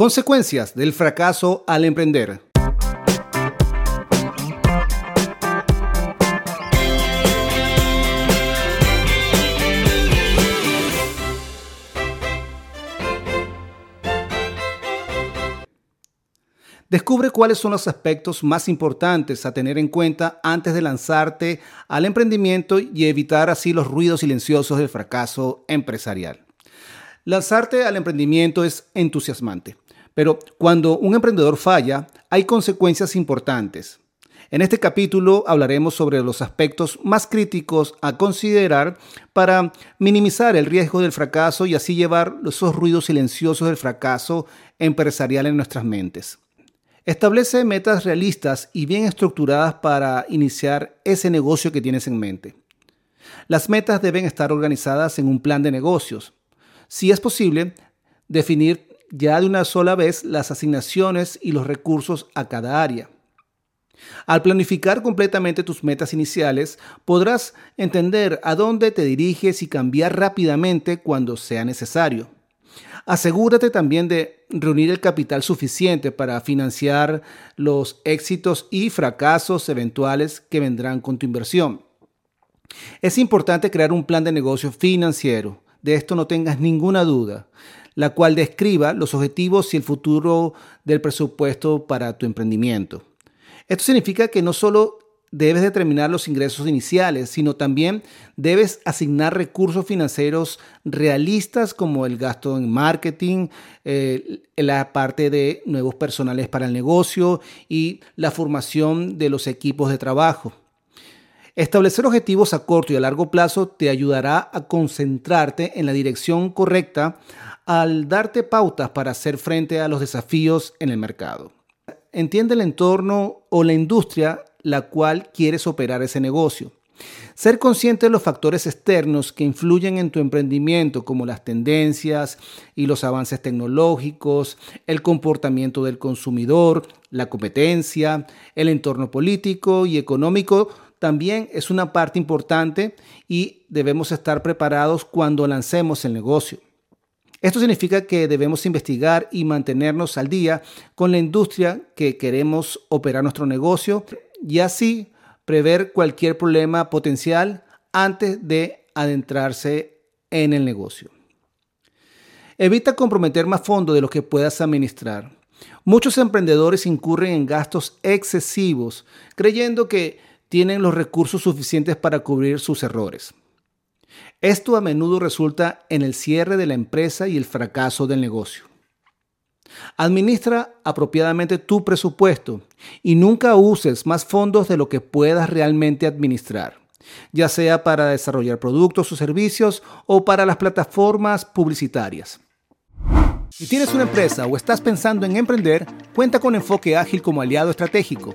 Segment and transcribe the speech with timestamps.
[0.00, 2.40] Consecuencias del fracaso al emprender.
[16.88, 22.06] Descubre cuáles son los aspectos más importantes a tener en cuenta antes de lanzarte al
[22.06, 26.46] emprendimiento y evitar así los ruidos silenciosos del fracaso empresarial.
[27.24, 29.76] Lanzarte al emprendimiento es entusiasmante,
[30.14, 34.00] pero cuando un emprendedor falla, hay consecuencias importantes.
[34.50, 38.98] En este capítulo hablaremos sobre los aspectos más críticos a considerar
[39.32, 44.46] para minimizar el riesgo del fracaso y así llevar esos ruidos silenciosos del fracaso
[44.78, 46.38] empresarial en nuestras mentes.
[47.04, 52.56] Establece metas realistas y bien estructuradas para iniciar ese negocio que tienes en mente.
[53.46, 56.34] Las metas deben estar organizadas en un plan de negocios.
[56.92, 57.72] Si es posible,
[58.26, 63.08] definir ya de una sola vez las asignaciones y los recursos a cada área.
[64.26, 70.98] Al planificar completamente tus metas iniciales, podrás entender a dónde te diriges y cambiar rápidamente
[70.98, 72.28] cuando sea necesario.
[73.06, 77.22] Asegúrate también de reunir el capital suficiente para financiar
[77.54, 81.82] los éxitos y fracasos eventuales que vendrán con tu inversión.
[83.00, 87.46] Es importante crear un plan de negocio financiero, de esto no tengas ninguna duda,
[87.94, 93.02] la cual describa los objetivos y el futuro del presupuesto para tu emprendimiento.
[93.68, 94.98] Esto significa que no solo
[95.32, 98.02] debes determinar los ingresos iniciales, sino también
[98.36, 103.48] debes asignar recursos financieros realistas como el gasto en marketing,
[103.84, 109.90] eh, la parte de nuevos personales para el negocio y la formación de los equipos
[109.90, 110.52] de trabajo.
[111.56, 116.50] Establecer objetivos a corto y a largo plazo te ayudará a concentrarte en la dirección
[116.50, 117.18] correcta
[117.66, 121.52] al darte pautas para hacer frente a los desafíos en el mercado.
[122.12, 126.72] Entiende el entorno o la industria la cual quieres operar ese negocio.
[127.34, 132.38] Ser consciente de los factores externos que influyen en tu emprendimiento, como las tendencias
[132.74, 140.68] y los avances tecnológicos, el comportamiento del consumidor, la competencia, el entorno político y económico,
[141.00, 142.94] también es una parte importante
[143.26, 146.58] y debemos estar preparados cuando lancemos el negocio.
[147.40, 150.62] Esto significa que debemos investigar y mantenernos al día
[150.94, 154.04] con la industria que queremos operar nuestro negocio
[154.46, 155.10] y así
[155.46, 161.10] prever cualquier problema potencial antes de adentrarse en el negocio.
[162.58, 165.32] Evita comprometer más fondos de los que puedas administrar.
[165.82, 172.82] Muchos emprendedores incurren en gastos excesivos creyendo que tienen los recursos suficientes para cubrir sus
[172.82, 173.32] errores.
[174.40, 178.64] Esto a menudo resulta en el cierre de la empresa y el fracaso del negocio.
[179.96, 182.62] Administra apropiadamente tu presupuesto
[183.02, 186.78] y nunca uses más fondos de lo que puedas realmente administrar,
[187.30, 192.40] ya sea para desarrollar productos o servicios o para las plataformas publicitarias.
[193.50, 197.70] Si tienes una empresa o estás pensando en emprender, cuenta con Enfoque Ágil como aliado
[197.70, 198.34] estratégico.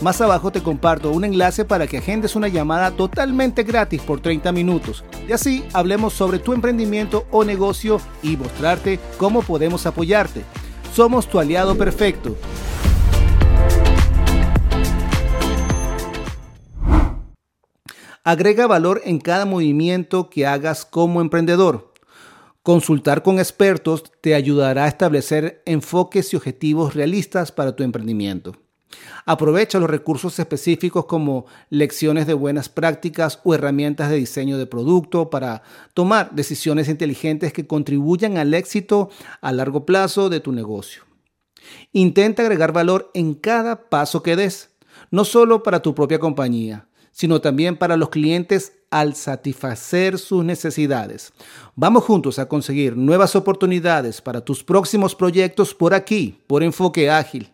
[0.00, 4.50] Más abajo te comparto un enlace para que agendes una llamada totalmente gratis por 30
[4.50, 10.42] minutos y así hablemos sobre tu emprendimiento o negocio y mostrarte cómo podemos apoyarte.
[10.94, 12.34] Somos tu aliado perfecto.
[18.24, 21.92] Agrega valor en cada movimiento que hagas como emprendedor.
[22.62, 28.54] Consultar con expertos te ayudará a establecer enfoques y objetivos realistas para tu emprendimiento.
[29.24, 35.30] Aprovecha los recursos específicos como lecciones de buenas prácticas o herramientas de diseño de producto
[35.30, 35.62] para
[35.94, 39.10] tomar decisiones inteligentes que contribuyan al éxito
[39.40, 41.04] a largo plazo de tu negocio.
[41.92, 44.70] Intenta agregar valor en cada paso que des,
[45.10, 51.32] no solo para tu propia compañía, sino también para los clientes al satisfacer sus necesidades.
[51.76, 57.52] Vamos juntos a conseguir nuevas oportunidades para tus próximos proyectos por aquí, por Enfoque Ágil.